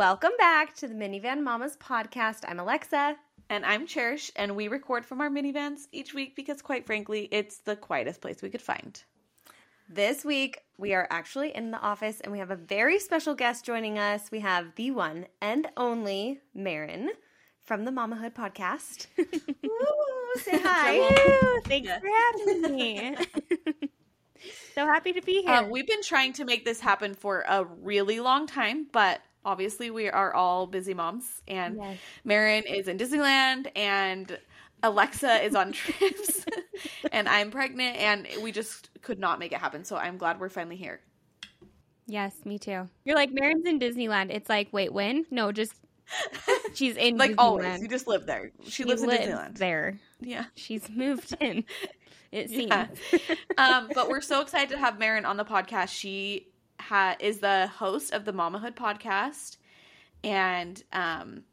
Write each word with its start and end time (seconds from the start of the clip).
Welcome 0.00 0.32
back 0.38 0.74
to 0.76 0.88
the 0.88 0.94
Minivan 0.94 1.42
Mamas 1.42 1.76
podcast. 1.76 2.46
I'm 2.48 2.58
Alexa. 2.58 3.16
And 3.50 3.66
I'm 3.66 3.86
Cherish, 3.86 4.30
and 4.34 4.56
we 4.56 4.66
record 4.66 5.04
from 5.04 5.20
our 5.20 5.28
minivans 5.28 5.88
each 5.92 6.14
week 6.14 6.34
because, 6.34 6.62
quite 6.62 6.86
frankly, 6.86 7.28
it's 7.30 7.58
the 7.58 7.76
quietest 7.76 8.22
place 8.22 8.40
we 8.40 8.48
could 8.48 8.62
find. 8.62 9.04
This 9.90 10.24
week, 10.24 10.62
we 10.78 10.94
are 10.94 11.06
actually 11.10 11.54
in 11.54 11.70
the 11.70 11.78
office 11.80 12.18
and 12.22 12.32
we 12.32 12.38
have 12.38 12.50
a 12.50 12.56
very 12.56 12.98
special 12.98 13.34
guest 13.34 13.66
joining 13.66 13.98
us. 13.98 14.30
We 14.30 14.40
have 14.40 14.74
the 14.74 14.90
one 14.90 15.26
and 15.42 15.68
only 15.76 16.40
Maren 16.54 17.10
from 17.62 17.84
the 17.84 17.90
Mamahood 17.90 18.32
podcast. 18.32 19.06
Woo, 19.18 19.76
say 20.36 20.62
hi. 20.64 21.60
Thanks 21.66 21.90
for 21.90 22.08
having 22.48 22.74
me. 22.74 23.16
so 24.74 24.86
happy 24.86 25.12
to 25.12 25.20
be 25.20 25.42
here. 25.42 25.50
Uh, 25.56 25.68
we've 25.68 25.86
been 25.86 26.02
trying 26.02 26.32
to 26.32 26.46
make 26.46 26.64
this 26.64 26.80
happen 26.80 27.12
for 27.12 27.44
a 27.46 27.66
really 27.66 28.18
long 28.18 28.46
time, 28.46 28.86
but 28.90 29.20
obviously 29.44 29.90
we 29.90 30.08
are 30.08 30.34
all 30.34 30.66
busy 30.66 30.94
moms, 30.94 31.42
and 31.48 31.76
yes. 31.76 31.98
Maren 32.24 32.64
is 32.64 32.88
in 32.88 32.98
Disneyland, 32.98 33.70
and 33.74 34.38
Alexa 34.82 35.44
is 35.44 35.54
on 35.54 35.72
trips, 35.72 36.44
and 37.12 37.28
I'm 37.28 37.50
pregnant, 37.50 37.96
and 37.96 38.28
we 38.42 38.52
just 38.52 38.90
could 39.02 39.18
not 39.18 39.38
make 39.38 39.52
it 39.52 39.58
happen. 39.58 39.84
So 39.84 39.96
I'm 39.96 40.18
glad 40.18 40.40
we're 40.40 40.48
finally 40.48 40.76
here. 40.76 41.00
Yes, 42.06 42.34
me 42.44 42.58
too. 42.58 42.88
You're 43.04 43.16
like 43.16 43.30
Maren's 43.32 43.66
in 43.66 43.78
Disneyland. 43.78 44.30
It's 44.30 44.48
like, 44.48 44.68
wait, 44.72 44.92
when? 44.92 45.26
No, 45.30 45.52
just 45.52 45.74
she's 46.74 46.96
in 46.96 47.16
like 47.16 47.32
Disneyland. 47.32 47.38
always. 47.38 47.80
You 47.80 47.88
just 47.88 48.08
live 48.08 48.26
there. 48.26 48.50
She, 48.64 48.70
she 48.70 48.84
lives, 48.84 49.02
lives 49.02 49.24
in 49.24 49.30
Disneyland. 49.30 49.58
There. 49.58 49.98
Yeah, 50.20 50.46
she's 50.56 50.88
moved 50.88 51.36
in. 51.40 51.64
It 52.32 52.48
seems. 52.48 52.70
Yeah. 52.70 52.86
um, 53.58 53.90
but 53.94 54.08
we're 54.08 54.20
so 54.20 54.40
excited 54.40 54.70
to 54.70 54.78
have 54.78 54.98
Maren 54.98 55.24
on 55.24 55.36
the 55.36 55.44
podcast. 55.44 55.88
She 55.88 56.49
ha- 56.80 57.16
is 57.20 57.38
the 57.38 57.68
host 57.68 58.12
of 58.12 58.24
the 58.24 58.32
Mamahood 58.32 58.74
podcast, 58.74 59.56
and 60.24 60.82
um, 60.92 61.44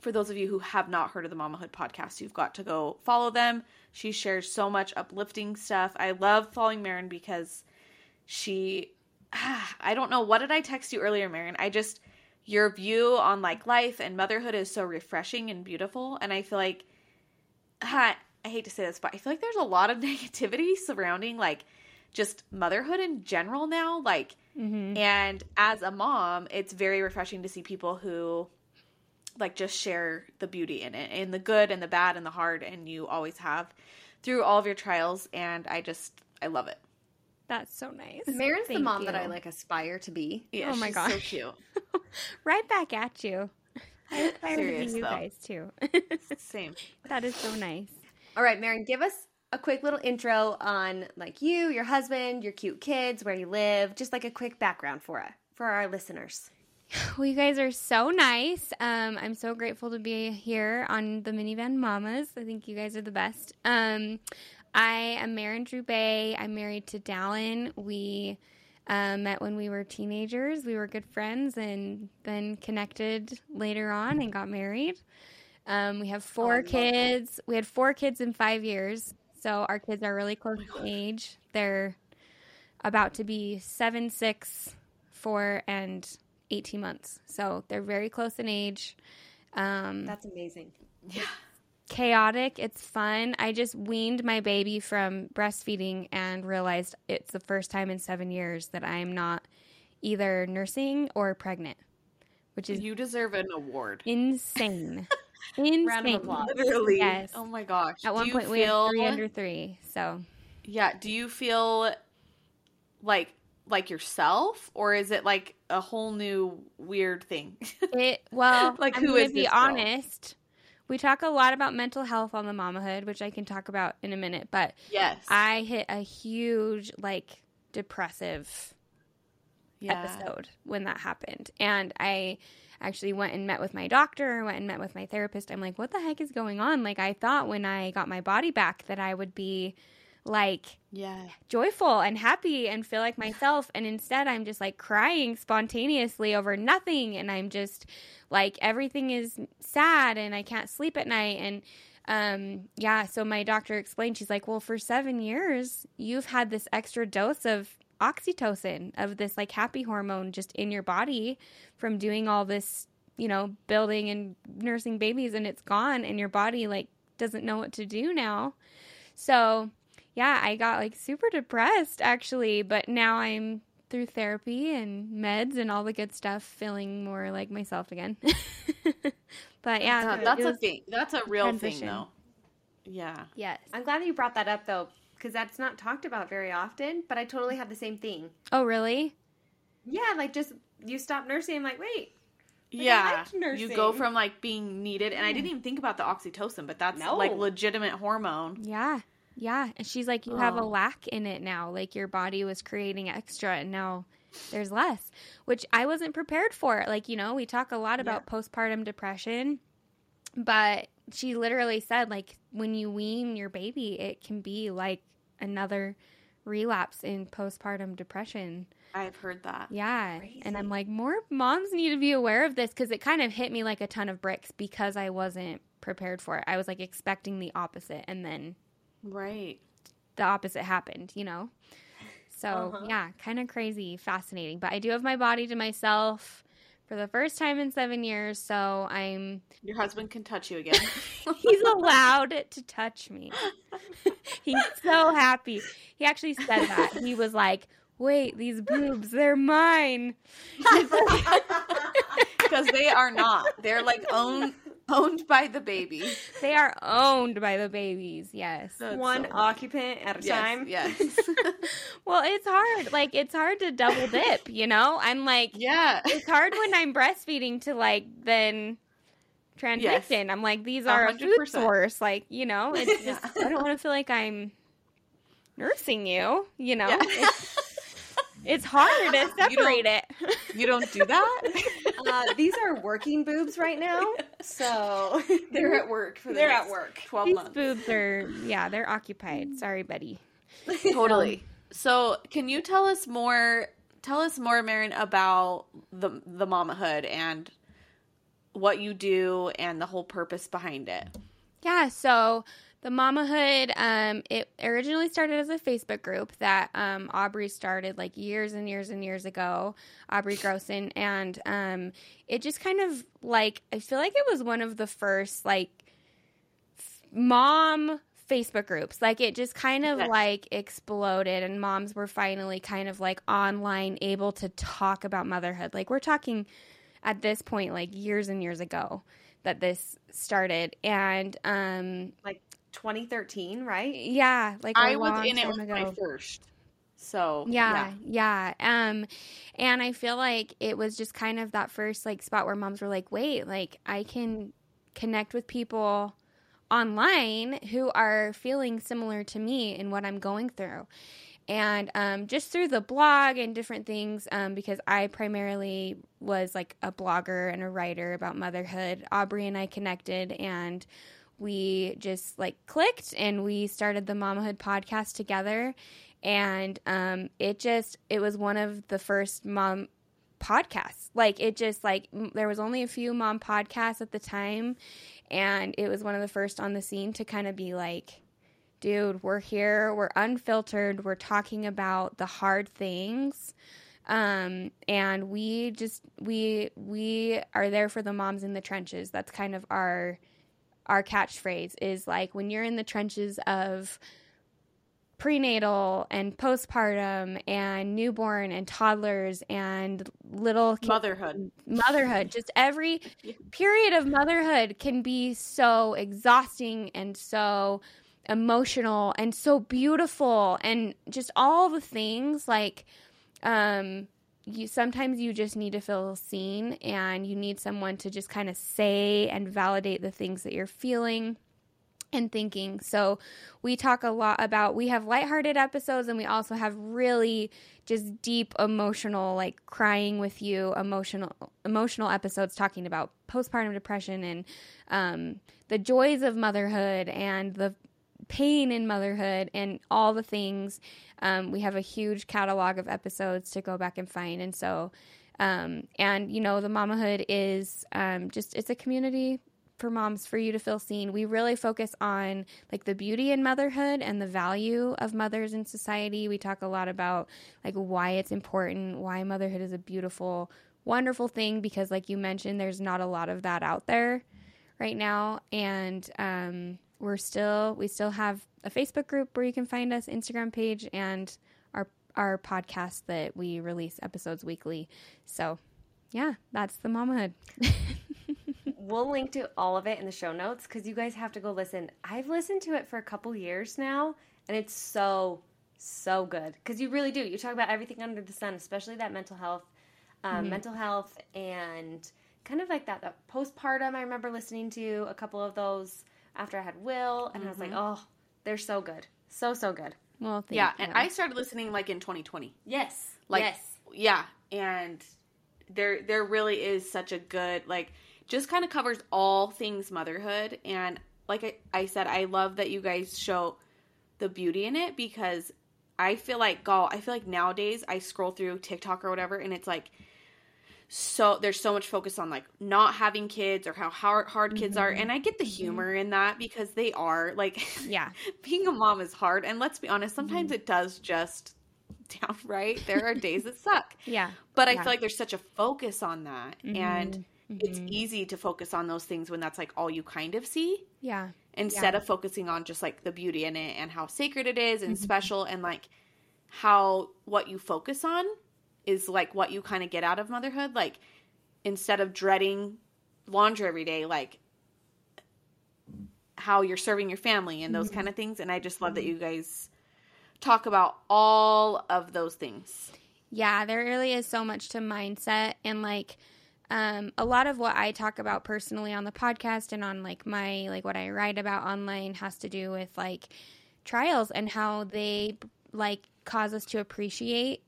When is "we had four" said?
77.46-77.94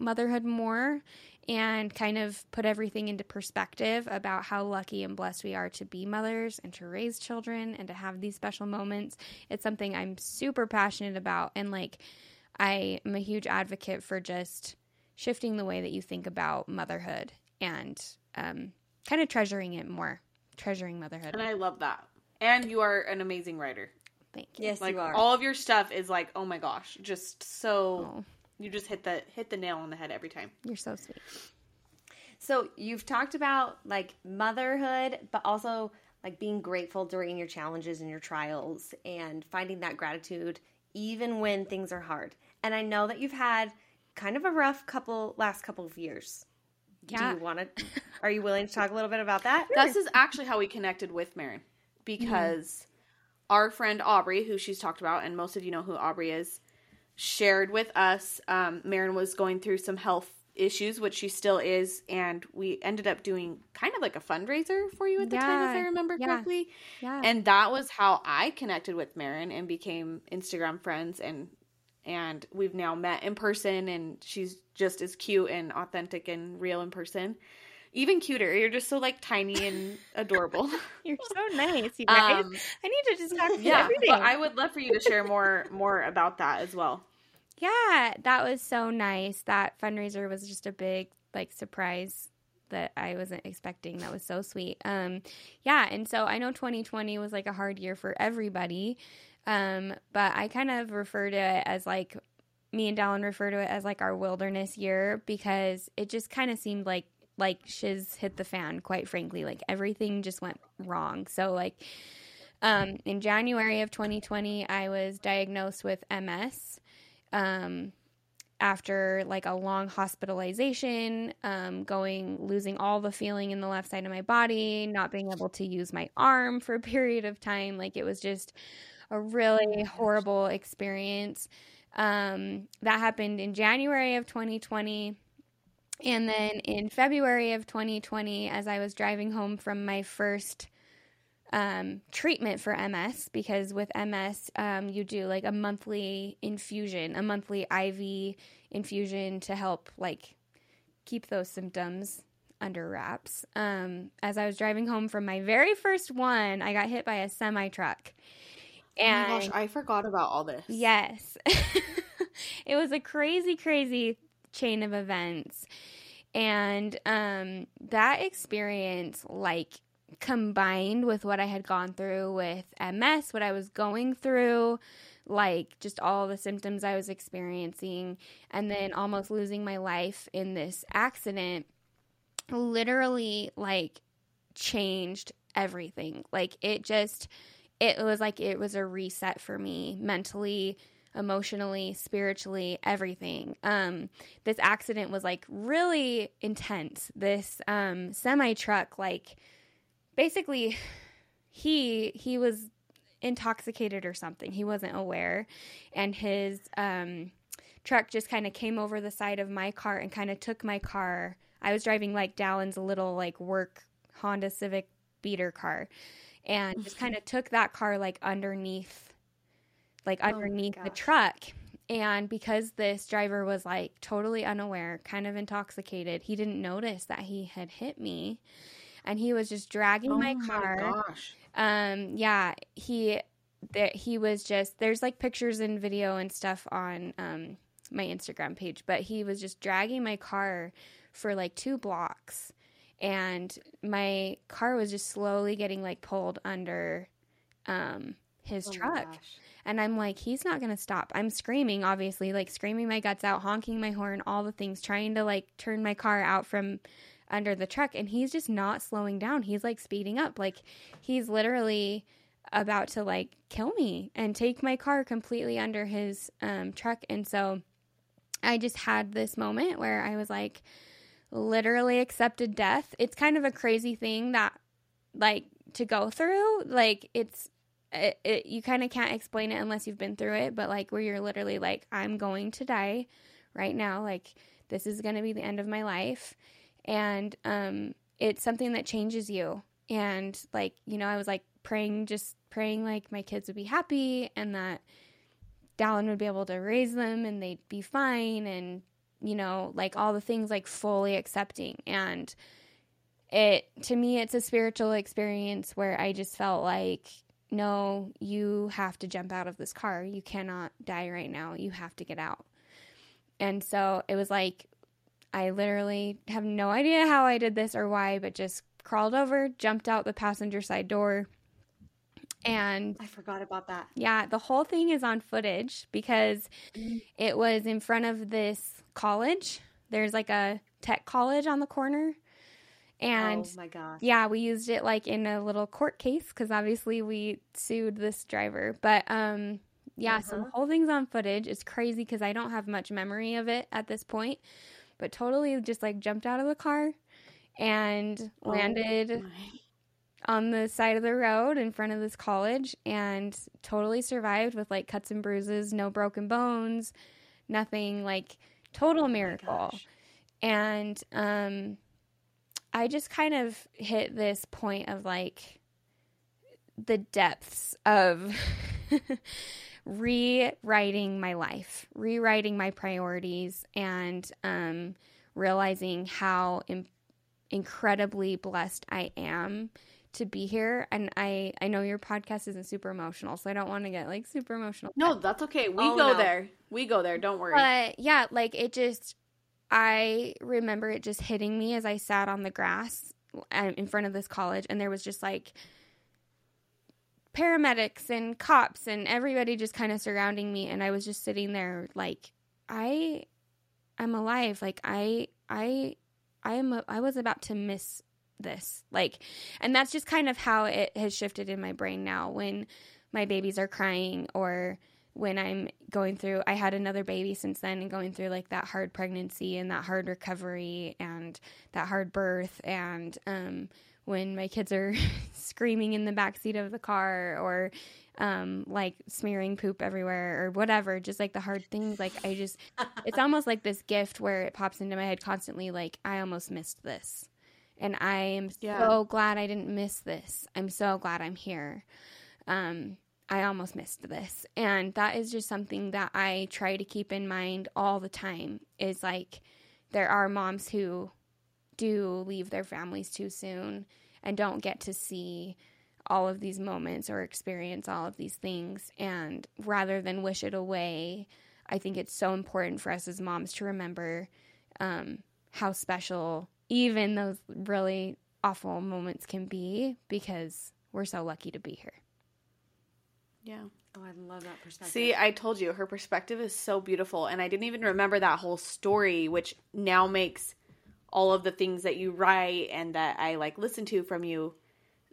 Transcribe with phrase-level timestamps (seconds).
[0.00, 1.00] motherhood more
[1.48, 5.84] and kind of put everything into perspective about how lucky and blessed we are to
[5.86, 9.16] be mothers and to raise children and to have these special moments.
[9.48, 11.98] It's something I'm super passionate about and like
[12.60, 14.76] I am a huge advocate for just
[15.14, 17.98] shifting the way that you think about motherhood and
[18.36, 18.72] um,
[19.08, 20.20] kind of treasuring it more,
[20.56, 21.34] treasuring motherhood.
[21.34, 22.04] and i love that
[22.40, 23.90] and you are an amazing writer
[24.34, 24.66] Thank you.
[24.66, 25.14] Yes, like you are.
[25.14, 28.24] all of your stuff is like oh my gosh just so Oh,
[28.58, 31.18] you just hit the hit the nail on the head every time you're so sweet.
[32.38, 35.90] So you've talked about like motherhood, but also
[36.22, 40.60] like being grateful during your challenges and your trials and finding that gratitude
[40.94, 42.34] even when things are hard.
[42.62, 43.72] And I know that you've had
[44.14, 46.44] kind of a rough couple last couple of years.
[47.08, 47.32] Yeah.
[47.32, 47.84] Do you want to
[48.22, 49.68] are you willing to talk a little bit about that?
[49.74, 51.60] This is actually how we connected with Maren
[52.04, 53.54] because mm-hmm.
[53.54, 56.60] our friend Aubrey, who she's talked about, and most of you know who Aubrey is,
[57.20, 58.40] shared with us.
[58.46, 63.08] Um, Maren was going through some health issues, which she still is, and we ended
[63.08, 66.16] up doing kind of like a fundraiser for you at the time, if I remember
[66.18, 66.26] yeah.
[66.26, 66.68] correctly.
[67.00, 67.20] Yeah.
[67.24, 71.48] And that was how I connected with Maren and became Instagram friends and
[72.04, 76.80] and we've now met in person and she's just as cute and authentic and real
[76.80, 77.36] in person.
[77.92, 78.54] Even cuter.
[78.54, 80.70] You're just so like tiny and adorable.
[81.04, 82.44] you're so nice, you guys.
[82.44, 84.08] Um, I need to just talk to you everything.
[84.08, 87.04] but I would love for you to share more more about that as well.
[87.58, 89.42] Yeah, that was so nice.
[89.42, 92.28] That fundraiser was just a big like surprise
[92.70, 93.98] that I wasn't expecting.
[93.98, 94.78] That was so sweet.
[94.84, 95.22] Um
[95.64, 98.96] yeah, and so I know 2020 was like a hard year for everybody.
[99.46, 102.16] Um but I kind of refer to it as like
[102.72, 106.50] me and Dallin refer to it as like our wilderness year because it just kind
[106.50, 107.06] of seemed like
[107.38, 111.74] like shiz hit the fan quite frankly like everything just went wrong so like
[112.62, 116.80] um in January of 2020 I was diagnosed with MS
[117.32, 117.92] um,
[118.60, 124.04] after like a long hospitalization, um, going losing all the feeling in the left side
[124.04, 127.78] of my body, not being able to use my arm for a period of time.
[127.78, 128.52] Like it was just
[129.10, 131.48] a really horrible experience.
[131.96, 135.16] Um, that happened in January of 2020.
[136.04, 140.68] And then in February of 2020, as I was driving home from my first
[141.52, 147.22] um, treatment for MS because with MS, um, you do like a monthly infusion, a
[147.22, 148.36] monthly IV
[148.70, 150.34] infusion to help like
[151.04, 152.22] keep those symptoms
[152.60, 153.44] under wraps.
[153.56, 157.16] Um, as I was driving home from my very first one, I got hit by
[157.16, 158.12] a semi truck.
[158.96, 160.64] And oh my gosh, I forgot about all this.
[160.68, 161.36] Yes.
[162.66, 164.18] it was a crazy, crazy
[164.52, 165.64] chain of events.
[166.34, 169.80] And um, that experience, like,
[170.20, 174.78] combined with what I had gone through with MS, what I was going through,
[175.26, 178.18] like, just all the symptoms I was experiencing,
[178.50, 181.66] and then almost losing my life in this accident,
[182.50, 184.00] literally, like,
[184.54, 186.24] changed everything.
[186.32, 187.28] Like, it just
[187.80, 190.76] it was like it was a reset for me mentally
[191.14, 194.08] emotionally spiritually everything um
[194.44, 199.36] this accident was like really intense this um semi truck like
[200.18, 200.76] basically
[201.48, 202.70] he he was
[203.22, 204.52] intoxicated or something.
[204.52, 205.46] He wasn't aware.
[205.94, 207.30] And his um
[207.84, 210.62] truck just kind of came over the side of my car and kind of took
[210.62, 211.36] my car.
[211.62, 214.88] I was driving like dallin's little like work honda civic
[215.22, 215.88] beater car.
[216.44, 219.12] And just kind of took that car like underneath
[220.04, 221.36] like my underneath the truck.
[221.88, 227.20] And because this driver was like totally unaware kind of intoxicated he didn't notice that
[227.20, 228.40] he had hit me
[229.08, 230.78] and he was just dragging my car.
[230.80, 231.34] Oh my my car gosh.
[231.56, 233.20] um yeah he
[233.72, 237.56] that he was just there's like pictures and video and stuff on um
[237.90, 240.72] my instagram page but he was just dragging my car
[241.10, 242.52] for like two blocks
[243.00, 247.08] and my car was just slowly getting like pulled under
[247.66, 248.14] um
[248.48, 249.18] his Oh truck.
[249.64, 251.12] And I'm like, he's not going to stop.
[251.14, 255.14] I'm screaming, obviously, like screaming my guts out, honking my horn, all the things, trying
[255.16, 256.80] to like turn my car out from
[257.30, 257.94] under the truck.
[257.94, 259.42] And he's just not slowing down.
[259.42, 260.38] He's like speeding up.
[260.38, 260.56] Like
[261.00, 262.04] he's literally
[262.52, 267.04] about to like kill me and take my car completely under his um, truck.
[267.08, 267.62] And so
[268.42, 270.62] I just had this moment where I was like,
[271.30, 272.94] literally accepted death.
[272.98, 274.58] It's kind of a crazy thing that,
[275.14, 275.44] like,
[275.74, 276.62] to go through.
[276.64, 277.50] Like, it's,
[277.92, 280.90] it, it, you kind of can't explain it unless you've been through it, but like,
[280.90, 283.08] where you're literally like, I'm going to die
[283.52, 284.02] right now.
[284.02, 284.34] Like,
[284.68, 286.34] this is going to be the end of my life.
[286.88, 289.62] And, um, it's something that changes you.
[289.88, 293.64] And, like, you know, I was like praying, just praying, like, my kids would be
[293.64, 294.80] happy and that
[295.78, 298.46] Dallin would be able to raise them and they'd be fine.
[298.46, 298.82] And,
[299.20, 301.76] you know, like all the things like fully accepting.
[301.86, 302.34] And
[303.30, 307.06] it, to me, it's a spiritual experience where I just felt like,
[307.50, 310.02] no, you have to jump out of this car.
[310.02, 311.54] You cannot die right now.
[311.54, 312.44] You have to get out.
[313.40, 314.66] And so it was like,
[315.32, 319.50] I literally have no idea how I did this or why, but just crawled over,
[319.58, 321.26] jumped out the passenger side door.
[322.44, 323.88] And I forgot about that.
[323.94, 326.48] yeah, the whole thing is on footage because
[327.18, 329.60] it was in front of this college.
[329.90, 332.14] There's like a tech college on the corner.
[333.00, 333.98] And oh my gosh.
[334.00, 338.24] yeah, we used it like in a little court case because obviously we sued this
[338.24, 338.76] driver.
[338.80, 339.60] But um,
[339.96, 340.50] yeah, so the Uh-huh.
[340.54, 341.46] whole thing's on footage.
[341.48, 344.38] It's crazy because I don't have much memory of it at this point.
[344.98, 346.90] But totally just like jumped out of the car
[347.58, 349.30] and Oh landed My-
[350.26, 354.70] on the side of the road in front of this college and totally survived with
[354.70, 356.92] like cuts and bruises, no broken bones,
[357.48, 358.36] nothing like
[358.72, 359.70] total Oh miracle.
[359.72, 359.86] gosh.
[360.42, 361.78] And um
[362.74, 365.60] I just kind of hit this point of like
[366.76, 368.36] the depths of
[369.88, 374.94] rewriting my life, rewriting my priorities and um
[375.34, 376.86] realizing how im-
[377.50, 379.70] incredibly blessed I am
[380.14, 383.68] to be here and I I know your podcast isn't super emotional so I don't
[383.68, 385.68] want to get like super emotional No, that's okay.
[385.68, 386.16] We Oh, go no.
[386.18, 386.48] there.
[386.70, 387.18] We go there.
[387.18, 387.54] Don't worry.
[387.54, 389.16] but yeah like it just
[389.70, 393.12] I remember it just hitting me as I sat on the grass
[393.52, 395.52] um, in front of this college and there was just like
[397.38, 401.52] paramedics and cops and everybody just kind of surrounding me and I was just sitting
[401.52, 402.32] there like
[402.68, 403.24] I
[403.96, 404.60] I'm alive.
[404.60, 405.94] Like I I
[406.42, 408.02] I am a, I was about to miss
[408.40, 408.82] this.
[408.90, 409.20] Like
[409.60, 412.30] and that's just kind of how it has shifted in my brain now.
[412.30, 412.66] When
[413.12, 414.78] my babies are crying or
[415.12, 418.64] when I'm going through I had another baby since then and going through like that
[418.64, 421.38] hard pregnancy and that hard recovery and
[421.70, 423.68] that hard birth and um
[424.08, 424.94] when my kids are
[425.32, 427.70] screaming in the back seat of the car or
[428.18, 432.58] um like smearing poop everywhere or whatever just like the hard things like I just
[433.04, 436.50] it's almost like this gift where it pops into my head constantly like I almost
[436.50, 437.28] missed this
[437.80, 438.88] and I am Yeah.
[438.88, 440.46] so glad I didn't miss this.
[440.56, 441.84] I'm so glad I'm here.
[442.46, 442.96] Um,
[443.28, 447.28] I almost missed this, and that is just something that I try to keep in
[447.28, 448.60] mind all the time.
[448.78, 449.42] Is like
[449.92, 451.10] there are moms who
[451.78, 453.86] do leave their families too soon
[454.22, 455.56] and don't get to see
[456.06, 460.54] all of these moments or experience all of these things, and rather than wish it
[460.54, 461.26] away,
[461.66, 464.28] I think it's so important for us as moms to remember
[464.80, 465.18] um,
[465.52, 471.72] how special even those really awful moments can be because we're so lucky to be
[471.72, 471.92] here.
[473.44, 473.62] yeah.
[473.96, 474.92] Oh, I love that perspective.
[474.92, 478.38] See, I told you her perspective is so beautiful, and I didn't even remember that
[478.38, 480.54] whole story, which now makes
[481.12, 484.54] all of the things that you write and that I like listen to from you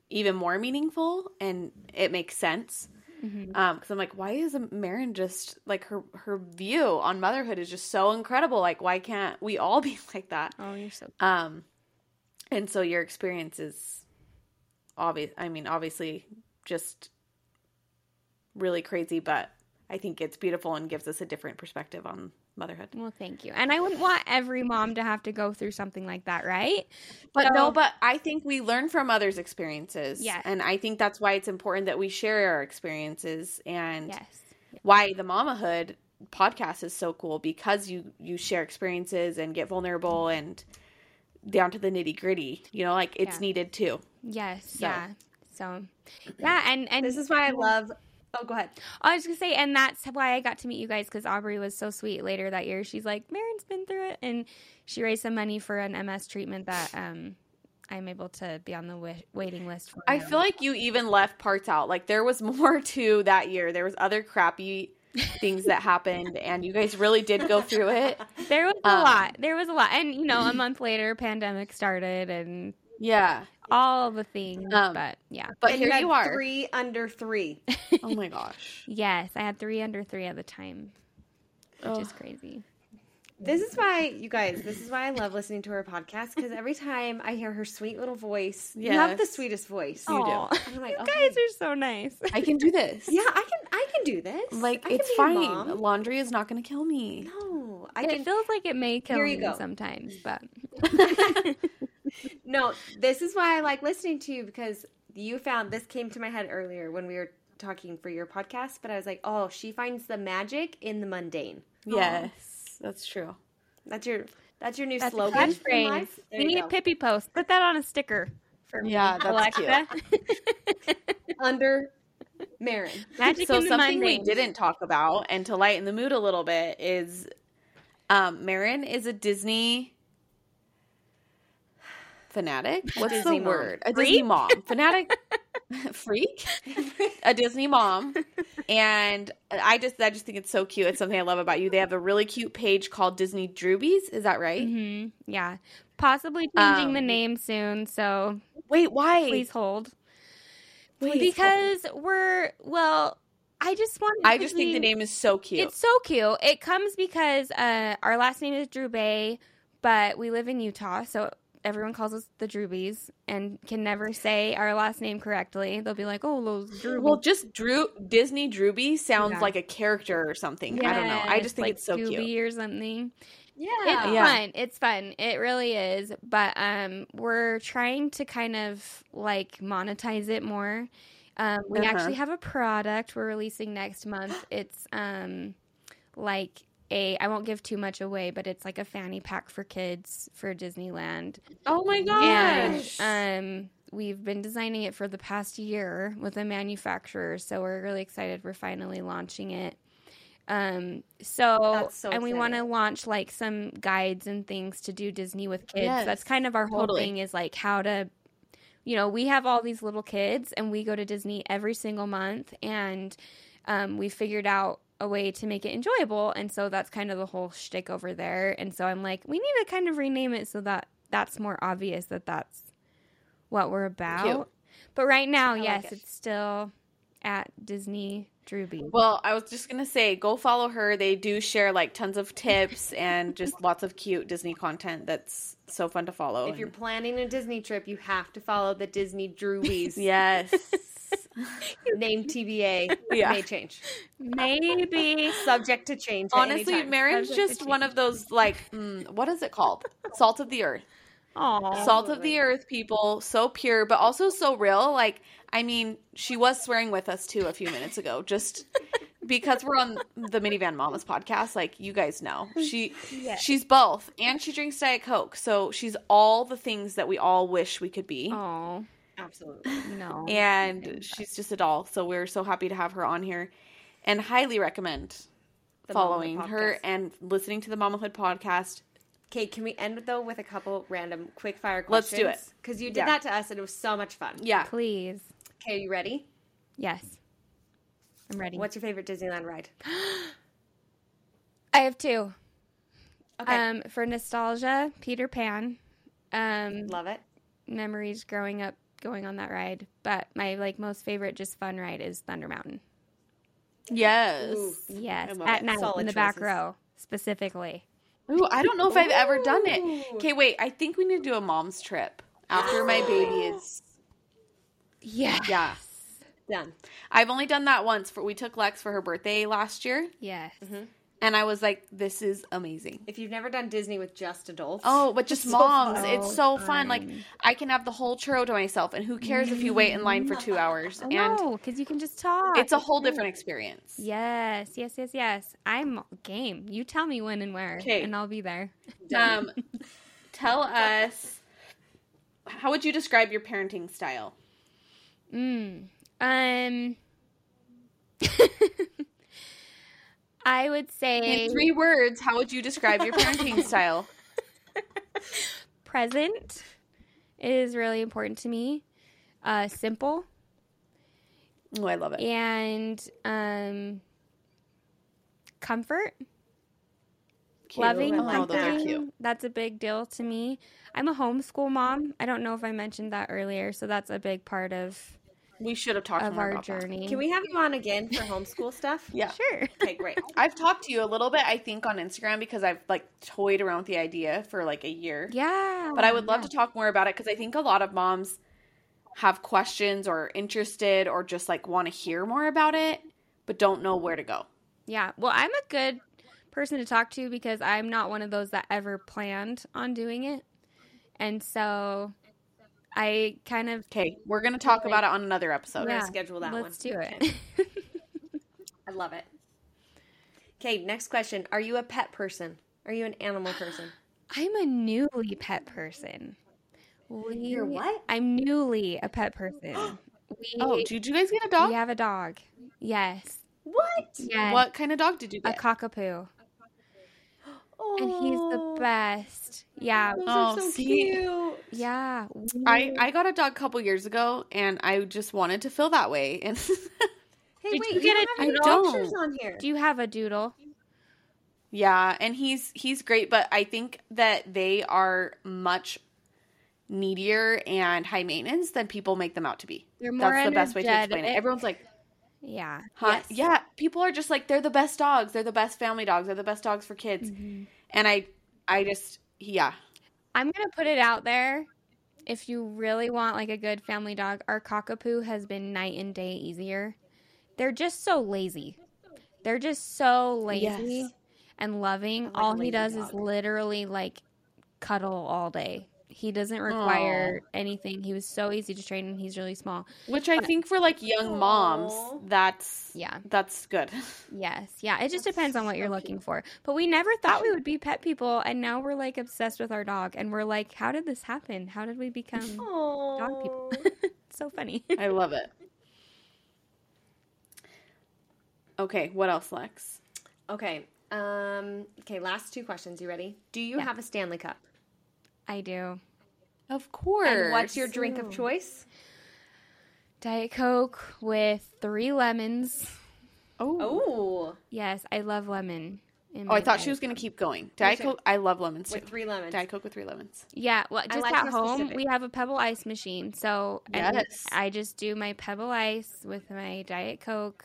[0.10, 2.88] even more meaningful, and it makes sense.
[3.24, 3.56] Mm-hmm.
[3.56, 7.70] Um, because I'm like, why is Maren just like her her view on motherhood is
[7.70, 8.60] just so incredible?
[8.60, 10.54] Like, why can't we all be like that?
[10.60, 11.64] Oh, you're so Um,
[12.52, 14.04] and so your experience is
[14.98, 15.32] obvious.
[15.38, 16.26] I mean, obviously,
[16.66, 17.10] just
[18.54, 19.50] really crazy, but
[19.90, 22.90] I think it's beautiful and gives us a different perspective on motherhood.
[22.94, 23.12] well.
[23.18, 23.52] Thank you.
[23.56, 26.86] And I wouldn't want every mom to have to go through something like that, right?
[27.34, 30.24] But So- no, but I think we learn from others' experiences.
[30.24, 30.42] Yes.
[30.46, 34.42] and I think that's why it's important that we share our experiences and Yes.
[34.84, 35.96] why the Mamahood
[36.32, 40.64] podcast is so cool because you you share experiences and get vulnerable and
[41.48, 42.64] down to the nitty gritty.
[42.72, 43.40] You know, like it's Yeah.
[43.42, 44.00] needed too.
[44.24, 44.72] Yes.
[44.80, 44.88] So.
[44.88, 45.08] Yeah.
[45.54, 45.86] So,
[46.40, 47.92] yeah, and and this is why I love.
[48.40, 48.70] Oh, go ahead.
[49.02, 51.60] I was gonna say, and that's why I got to meet you guys because Aubrey
[51.60, 52.24] was so sweet.
[52.24, 54.46] Later that year, she's like, "Maren's been through it," and
[54.86, 57.36] she raised some money for an MS treatment that um
[57.90, 60.02] I'm able to be on the wi- waiting list for.
[60.08, 60.28] I him.
[60.28, 61.88] feel like you even left parts out.
[61.88, 63.72] Like there was more to that year.
[63.72, 64.92] There was other crappy
[65.40, 68.20] things that happened, and you guys really did go through it.
[68.50, 69.36] there was a um, lot.
[69.40, 74.12] There was a lot, and you know, a month later, pandemic started, and Yeah, all
[74.12, 74.74] the things.
[74.74, 76.34] Um, but yeah, but and here you, you, are.
[76.34, 77.62] Three under three.
[78.04, 78.84] Oh my gosh.
[78.88, 80.92] yes, I had three under three at the time,
[81.82, 82.64] which is crazy.
[83.40, 86.52] This is why, you guys, this is why I love listening to her podcast because
[86.52, 90.06] every time I hear her sweet little voice, you have the sweetest voice.
[90.08, 90.32] You do.
[90.32, 92.16] I'm like, you oh, guys are so nice.
[92.34, 93.10] I can do this.
[93.10, 94.54] yeah, I can, I can do this.
[94.54, 95.80] Like I it's fine.
[95.82, 97.28] Laundry is not going to kill me.
[97.40, 98.24] No, I it can.
[98.24, 99.54] feels like it may kill you me go.
[99.58, 100.42] sometimes, but
[102.46, 106.20] No, this is why I like listening to you because you found this came to
[106.20, 108.80] my head earlier when we were talking for your podcast.
[108.82, 111.62] But I was like, oh, she finds the magic in the mundane.
[111.86, 113.36] Yes, that's true.
[113.86, 114.26] That's your
[114.60, 115.42] that's your new that's slogan.
[115.42, 116.08] in catchphrase.
[116.32, 116.66] We need go.
[116.66, 117.34] a Pippi post.
[117.34, 118.30] Put that on a sticker
[118.68, 119.88] for me, Yeah, that's Alexa.
[121.40, 121.90] under
[122.60, 123.06] Maren.
[123.18, 126.20] Magic so in the something we didn't talk about and to lighten the mood a
[126.20, 127.28] little bit is
[128.10, 129.95] um Maren is a Disney
[132.36, 132.92] fanatic.
[132.96, 133.50] What's Disney the mom.
[133.50, 133.84] word?
[133.86, 134.10] A Freak?
[134.10, 134.62] Disney mom.
[134.64, 135.12] Fanatic
[135.94, 136.46] freak?
[137.24, 138.16] a Disney mom.
[138.68, 140.88] And I just I just think it's so cute.
[140.88, 141.70] It's something I love about you.
[141.70, 144.10] They have a really cute page called Disney Droubies.
[144.12, 144.68] Is that right?
[144.68, 145.58] hmm Yeah,
[145.98, 147.86] possibly changing the Um, name soon.
[147.86, 149.28] So Wait, why?
[149.30, 149.92] please hold.
[151.00, 153.18] Wait, because we're well.
[153.62, 154.18] I just want.
[154.26, 155.68] I just think the name is so cute.
[155.68, 156.38] It's so cute.
[156.42, 159.38] It comes because uh, our last name is Droubay,
[159.82, 161.30] but we live in Utah, so
[161.66, 165.82] everyone calls us the Droubies and can never say our last name correctly.
[165.82, 169.40] They'll be like, "Oh, those Drew." Well, just Drew Disney Drooby sounds Yeah.
[169.42, 170.86] like a character or something.
[170.86, 171.22] I don't know.
[171.26, 172.44] I just think like it's so Scooby cute.
[172.44, 173.12] or something.
[173.58, 173.70] Yeah.
[173.86, 174.26] It's Yeah.
[174.26, 174.52] fun.
[174.54, 175.14] It's fun.
[175.18, 176.14] It really is.
[176.22, 180.88] But um, we're trying to kind of like monetize it more.
[181.38, 181.90] Um, we Uh-huh.
[181.90, 184.46] actually have a product we're releasing next month.
[184.52, 185.56] It's um,
[186.18, 189.64] like a I won't give too much away, but it's like a fanny pack for
[189.64, 191.38] kids for Disneyland.
[191.66, 193.00] Oh my gosh.
[193.00, 197.82] And um, we've been designing it for the past year with a manufacturer, so we're
[197.82, 198.44] really excited.
[198.44, 199.78] We're finally launching it.
[200.48, 205.12] Um, so, so and we want to launch like some guides and things to do
[205.12, 205.86] Disney with kids.
[205.86, 207.02] Yes, That's kind of our whole totally.
[207.02, 208.10] thing is like how to,
[208.84, 212.06] you know, we have all these little kids and we go to Disney every single
[212.06, 213.16] month, and
[213.68, 217.18] um, we figured out a way to make it enjoyable, and so that's kind of
[217.18, 218.56] the whole shtick over there.
[218.58, 221.58] And so I'm like, we need to kind of rename it so that that's more
[221.62, 222.64] obvious that that's
[223.50, 224.24] what we're about.
[224.24, 224.48] Cute.
[224.96, 225.94] But right now, like yes, it.
[225.94, 226.72] it's still
[227.24, 228.90] at Disney Drewby.
[228.92, 230.96] Well, I was just gonna say, go follow her.
[230.96, 235.58] They do share like tons of tips and just lots of cute Disney content that's
[235.68, 236.48] so fun to follow.
[236.48, 239.94] If you're planning a Disney trip, you have to follow the Disney Droubies.
[239.98, 240.54] yes,
[241.96, 243.32] Name TBA Yeah.
[243.32, 243.82] may change.
[244.20, 245.32] Maybe.
[245.44, 246.32] Subject to change.
[246.34, 246.90] honestly, time.
[246.90, 249.84] Maren's just one of those like, mm, what is it called?
[250.14, 250.84] Salt of the earth.
[251.38, 251.84] Aw.
[251.84, 254.94] Salt of the earth people, so pure, but also so real.
[254.94, 258.66] Like, I mean, she was swearing with us too a few minutes ago, just
[259.26, 261.54] because we're on the Minivan Mamas podcast.
[261.54, 263.42] Like, you guys know, she Yes.
[263.42, 267.50] she's both, and she drinks Diet Coke, so she's all the things that we all
[267.50, 268.30] wish we could be.
[268.32, 268.86] Oh,
[269.26, 269.72] Absolutely.
[269.98, 270.26] no.
[270.30, 271.86] and she's just a doll.
[271.92, 273.52] So we're so happy to have her on here,
[274.06, 275.26] and highly recommend
[275.88, 278.82] The following her and listening to the Mamahood podcast.
[279.32, 282.22] Okay, can we end though with a couple random quick fire questions?
[282.24, 282.54] Let's do it.
[282.62, 283.06] Because you did Yeah.
[283.08, 284.36] that to us and it was so much fun.
[284.42, 285.20] Yeah, Please.
[285.62, 286.28] Okay, are you ready?
[286.78, 287.04] Yes.
[288.32, 288.58] I'm ready.
[288.58, 289.70] What's your favorite Disneyland ride?
[291.74, 292.34] I have two.
[293.42, 293.56] Okay.
[293.70, 295.78] Um, for nostalgia, Peter Pan.
[296.32, 297.20] Um, Love it.
[297.68, 299.88] memories growing up going on that ride.
[300.04, 302.80] But my like most favorite just fun ride is Thunder Mountain.
[303.92, 304.56] yes.
[304.56, 304.74] Ooh.
[304.88, 307.84] Yes, at night Solid in the back row specifically.
[308.32, 310.08] Ooh, I don't know if I've ever done it.
[310.16, 310.56] Okay, wait.
[310.58, 313.84] I think we need to do a mom's trip after my baby is.
[315.02, 315.38] Yeah.
[315.48, 315.76] Yeah,
[316.50, 316.74] Done.
[317.12, 318.10] I've only done that once.
[318.10, 320.54] For we took Lex for her birthday last year, Yes.
[321.22, 324.84] And I was like, "This is amazing." If you've never done Disney with just adults,
[324.86, 326.88] Oh, but just It's so moms, it's so fun.
[326.88, 327.04] Like.
[327.42, 330.04] I can have the whole churro to myself, and who cares if you wait in
[330.04, 331.00] line for two hours?
[331.04, 332.58] Oh, And no, because you can just talk.
[332.58, 333.96] it's a whole different experience.
[333.98, 335.56] Yes, yes, yes, yes.
[335.66, 336.66] I'm game.
[336.70, 338.02] You tell me when and where, 'Kay.
[338.02, 338.72] and I'll be there.
[339.16, 339.52] Um,
[340.32, 341.40] tell us,
[342.48, 344.34] how would you describe your parenting style?
[345.34, 345.86] Mm.
[346.20, 346.96] Um.
[350.46, 354.08] I would say In three words, how would you describe your parenting style?
[355.84, 356.64] present,
[357.40, 358.84] is really important to me.
[359.44, 360.26] Uh, simple
[361.80, 362.22] Oh, I love it.
[362.22, 364.02] and um,
[365.60, 366.14] comfort,
[367.70, 367.86] Cute.
[367.86, 368.88] loving, Oh, like those are comforting.
[368.88, 369.14] cute.
[369.20, 370.60] That's a big deal to me.
[370.94, 372.14] I'm a homeschool mom.
[372.20, 375.18] I don't know if I mentioned that earlier, so that's a big part of
[375.60, 376.82] We should have talked of more our about that.
[376.82, 377.08] journey.
[377.08, 379.10] Can we have you on again for homeschool stuff?
[379.14, 379.32] Yeah.
[379.32, 379.64] Sure.
[379.82, 380.20] Okay, great.
[380.38, 383.62] I've talked to you a little bit, I think, on Instagram because I've like toyed
[383.62, 385.30] around with the idea for like a year.
[385.32, 385.94] Yeah.
[385.96, 386.48] But I would love yeah.
[386.48, 388.40] to talk more about it because I think a lot of moms
[389.18, 393.00] have questions or interested or just like want to hear more about it,
[393.46, 394.46] but don't know where to go.
[394.86, 395.12] Yeah.
[395.18, 396.00] Well, I'm a good
[396.52, 400.26] person to talk to because I'm not one of those that ever planned on doing
[400.26, 400.44] it.
[401.18, 402.14] And so
[402.96, 405.88] I kind of Okay, we're gonna talk about it on another episode.
[405.88, 406.00] Yeah.
[406.00, 406.64] gonna schedule that one.
[406.64, 406.94] let's one.
[406.94, 407.18] do Okay.
[407.58, 407.68] it.
[408.88, 409.26] I love it.
[410.62, 411.48] Okay, next question.
[411.52, 412.58] Are you a pet person?
[412.86, 413.90] Are you an animal person?
[414.36, 416.36] I'm a newly pet person.
[417.10, 418.02] We, You're what?
[418.10, 419.74] I'm newly a pet person.
[420.40, 421.70] we, Oh, did you guys get a dog?
[421.70, 422.40] we have a dog.
[422.80, 423.38] Yes.
[423.64, 424.10] What?
[424.18, 424.54] Yes.
[424.54, 425.56] What kind of dog did you get?
[425.58, 426.28] A cockapoo.
[427.88, 429.66] Oh, And he's the best.
[429.80, 430.14] Yeah.
[430.16, 430.86] Those Oh, are so see?
[430.86, 431.64] cute.
[431.72, 432.28] Yeah.
[432.66, 435.90] I I got a dog a couple years ago, and I just wanted to feel
[435.92, 436.40] that way.
[436.42, 436.58] And
[437.62, 438.84] Hey, Did wait, you you, get don't a have any doodle?
[438.84, 439.58] pictures on here.
[439.60, 440.56] Do you have a doodle?
[441.72, 446.00] yeah, and he's he's great, but I think that they are much
[446.92, 449.86] needier and high maintenance than people make them out to be.
[450.00, 451.36] They're more That's the best way to explain it.
[451.36, 451.86] Everyone's like,
[452.42, 452.82] Yeah.
[452.94, 453.22] huh?
[453.22, 453.26] Yes.
[453.30, 455.32] Yeah, people are just like they're the best dogs.
[455.34, 456.28] They're the best family dogs.
[456.28, 457.32] They're the best dogs for kids.
[457.32, 457.64] Mm-hmm.
[457.92, 458.26] And I
[458.68, 459.74] I just yeah.
[460.36, 461.66] I'm gonna put it out there.
[462.26, 466.14] If you really want like a good family dog, our cockapoo has been night and
[466.14, 466.96] day easier.
[467.58, 468.78] They're just so lazy.
[469.44, 471.12] They're just so lazy Yes.
[471.60, 472.26] and loving.
[472.26, 474.18] Like all he does is literally like
[474.80, 475.88] cuddle all day.
[476.18, 478.02] He doesn't require anything.
[478.02, 479.86] He was so easy to train and he's really small.
[480.08, 482.20] Which I think for like young moms, Aw.
[482.28, 483.18] that's Yeah.
[483.26, 483.90] that's good.
[484.32, 484.70] Yes.
[484.80, 485.02] Yeah.
[485.02, 486.42] It just depends on what you're so looking for.
[486.64, 489.74] But we never thought we would be pet people and now we're like obsessed with
[489.74, 491.68] our dog and we're like, how did this happen?
[491.68, 493.74] How did we become Oh, dog people?
[494.30, 494.86] so funny.
[494.98, 495.52] I love it.
[498.80, 500.00] Okay, what else, Lex?
[500.50, 500.86] okay.
[501.12, 501.86] Um.
[502.00, 502.20] Okay.
[502.20, 503.02] Last two questions.
[503.02, 503.38] You ready?
[503.52, 503.84] Do you Yeah.
[503.84, 504.58] have a Stanley Cup?
[505.48, 506.00] I do.
[506.70, 507.30] Of course.
[507.30, 508.86] And what's your drink of choice?
[510.22, 512.90] Diet Coke with three lemons.
[513.60, 513.78] Oh.
[513.80, 516.00] Oh, Yes, I love lemon.
[516.34, 517.70] in Oh, I my thought she was going to keep going.
[517.78, 518.00] Diet.
[518.00, 518.96] Coke, I love lemons too.
[519.00, 519.52] with three lemons.
[519.54, 520.46] Diet Coke with three lemons.
[520.54, 521.96] Yeah, well, just like at home specific.
[521.96, 524.46] we have a Pebble Ice machine, so Yes.
[524.52, 527.64] I just do my Pebble Ice with my Diet Coke,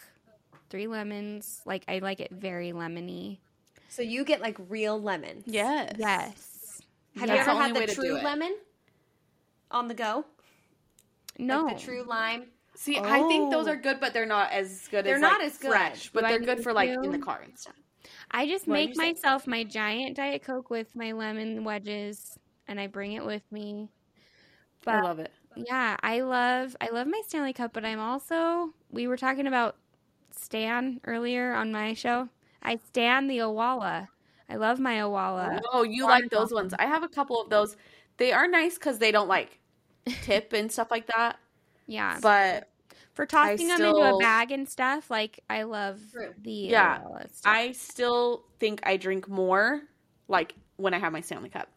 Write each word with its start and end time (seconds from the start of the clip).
three 0.68 0.86
lemons. 0.86 1.62
Like 1.64 1.84
I 1.88 1.98
like 1.98 2.20
it 2.20 2.30
very 2.30 2.72
lemony. 2.72 3.38
So 3.88 4.02
you 4.02 4.24
get 4.24 4.40
like 4.40 4.56
real 4.68 5.00
lemon. 5.00 5.42
Yes. 5.46 5.94
Yes. 5.98 6.49
Have 7.20 7.28
That's 7.28 7.38
you 7.40 7.44
the 7.44 7.50
ever 7.50 7.78
had 7.80 7.88
the 7.88 7.94
true 7.94 8.14
lemon 8.14 8.56
on 9.70 9.88
the 9.88 9.94
go? 9.94 10.24
No. 11.38 11.64
Like 11.64 11.76
the 11.78 11.83
true 11.85 12.02
lime. 12.06 12.46
See, 12.74 12.98
I 12.98 13.22
think 13.28 13.50
those 13.50 13.66
Oh. 13.68 13.72
are 13.72 13.76
good, 13.76 14.00
but 14.00 14.14
they're 14.14 14.24
not 14.26 14.52
as 14.52 14.88
good 14.88 15.04
They're 15.04 15.16
as 15.16 15.20
not 15.20 15.38
like, 15.40 15.48
as 15.48 15.59
good. 15.59 15.70
fresh. 15.70 16.09
But 16.11 16.22
Do 16.22 16.28
they're 16.28 16.38
good 16.40 16.62
for 16.62 16.72
like 16.72 16.88
to? 16.94 17.00
in 17.02 17.12
the 17.12 17.18
car 17.18 17.42
and 17.44 17.59
stuff. 17.59 17.74
I 18.30 18.46
just 18.46 18.66
What 18.66 18.74
make 18.74 18.88
you 18.90 18.94
say? 18.94 19.12
myself 19.12 19.46
my 19.46 19.64
giant 19.64 20.16
Diet 20.16 20.42
Coke 20.42 20.70
with 20.70 20.96
my 20.96 21.12
lemon 21.12 21.62
wedges, 21.64 22.38
and 22.68 22.80
I 22.80 22.87
bring 22.87 23.12
it 23.12 23.24
with 23.24 23.42
me. 23.52 23.90
I 24.87 25.00
love 25.02 25.18
it. 25.18 25.30
yeah, 25.56 25.96
I 26.02 26.22
love 26.22 26.74
I 26.80 26.88
love 26.88 27.06
my 27.06 27.20
Stanley 27.26 27.52
Cup, 27.52 27.74
but 27.74 27.85
I'm 27.85 28.00
also 28.00 28.72
we 28.90 29.06
were 29.06 29.18
talking 29.18 29.46
about 29.46 29.76
Stan 30.30 31.00
earlier 31.04 31.52
on 31.52 31.70
my 31.72 31.92
show. 31.92 32.30
I 32.62 32.76
stan 32.76 33.26
the 33.26 33.38
Owala. 33.38 34.09
I 34.50 34.56
love 34.56 34.80
my 34.80 34.96
Owala. 34.96 35.60
Oh, 35.72 35.82
you 35.82 36.04
water 36.04 36.22
like 36.22 36.30
those 36.30 36.52
ones? 36.52 36.74
I 36.78 36.86
have 36.86 37.02
a 37.02 37.08
couple 37.08 37.40
of 37.40 37.48
those. 37.50 37.76
They 38.16 38.32
are 38.32 38.48
nice 38.48 38.74
because 38.74 38.98
they 38.98 39.12
don't 39.12 39.28
like 39.28 39.58
tip 40.22 40.52
and 40.52 40.70
stuff 40.70 40.90
like 40.90 41.06
that. 41.06 41.38
Yeah, 41.86 42.18
But 42.20 42.68
for 43.14 43.26
tossing 43.26 43.68
them 43.68 43.80
into 43.80 43.96
a 43.96 44.18
bag 44.18 44.50
and 44.52 44.68
stuff, 44.68 45.10
like 45.10 45.40
I 45.50 45.62
love 45.64 46.00
True. 46.12 46.34
the 46.42 46.50
Yeah, 46.52 46.98
Owala 47.00 47.32
stuff. 47.34 47.52
I 47.52 47.72
still 47.72 48.44
think 48.58 48.80
I 48.84 48.96
drink 48.96 49.28
more 49.28 49.82
like 50.28 50.54
when 50.76 50.94
I 50.94 50.98
have 50.98 51.12
my 51.12 51.20
Stanley 51.20 51.48
Cup. 51.48 51.68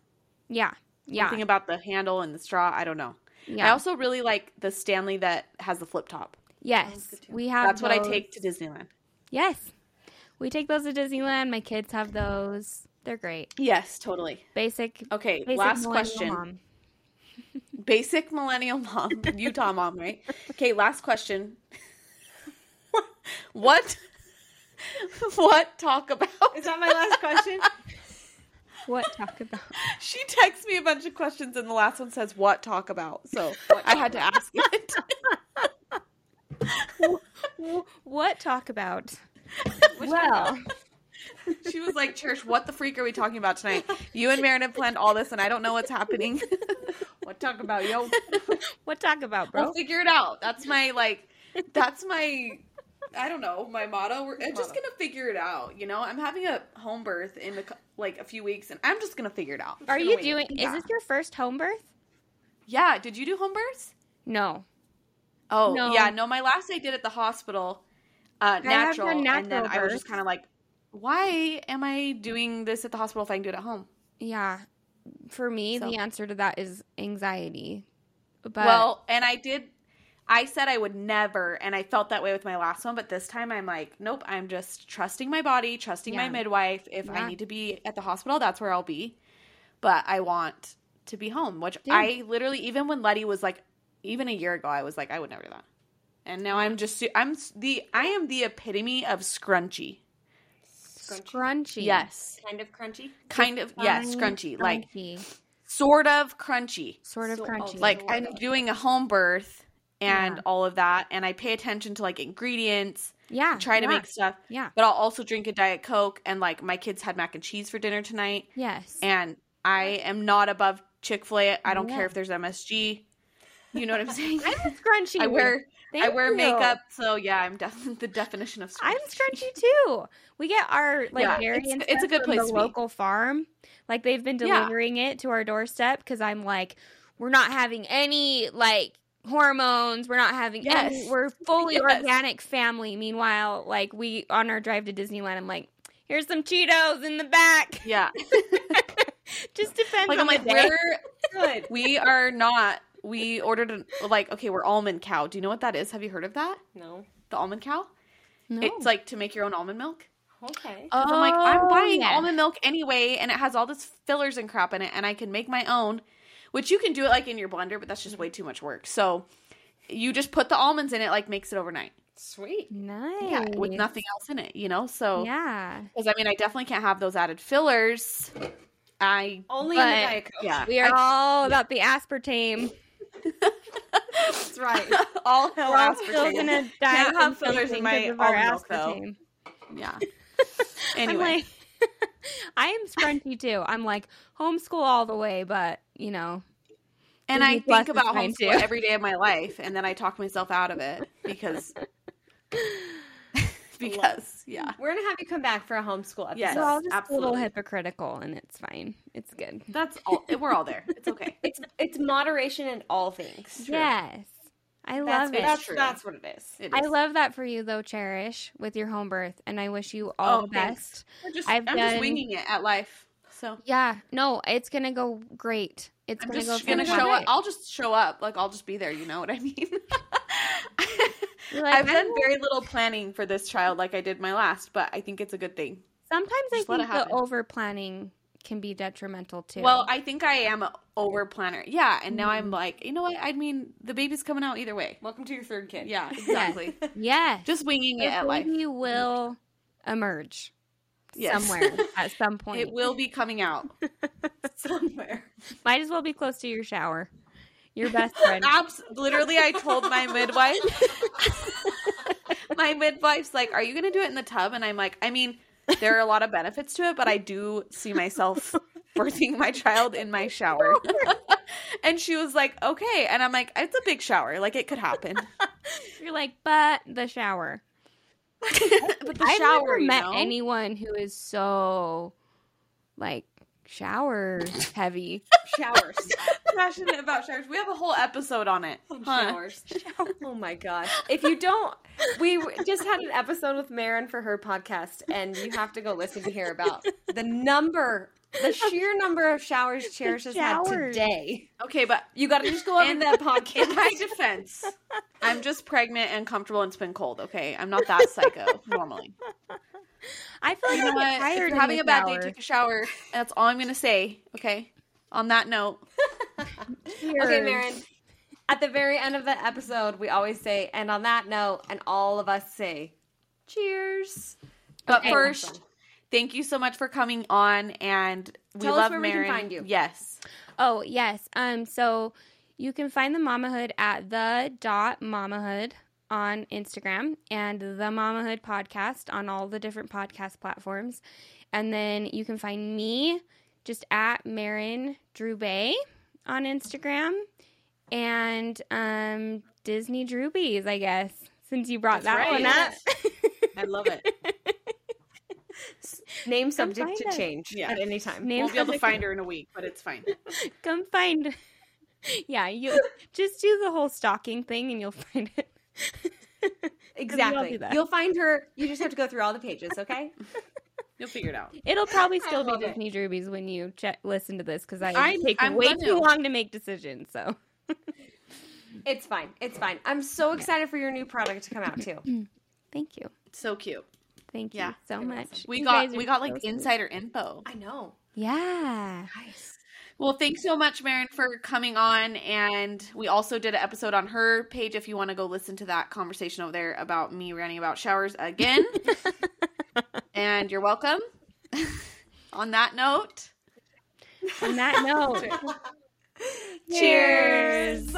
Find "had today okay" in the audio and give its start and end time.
300.35-301.85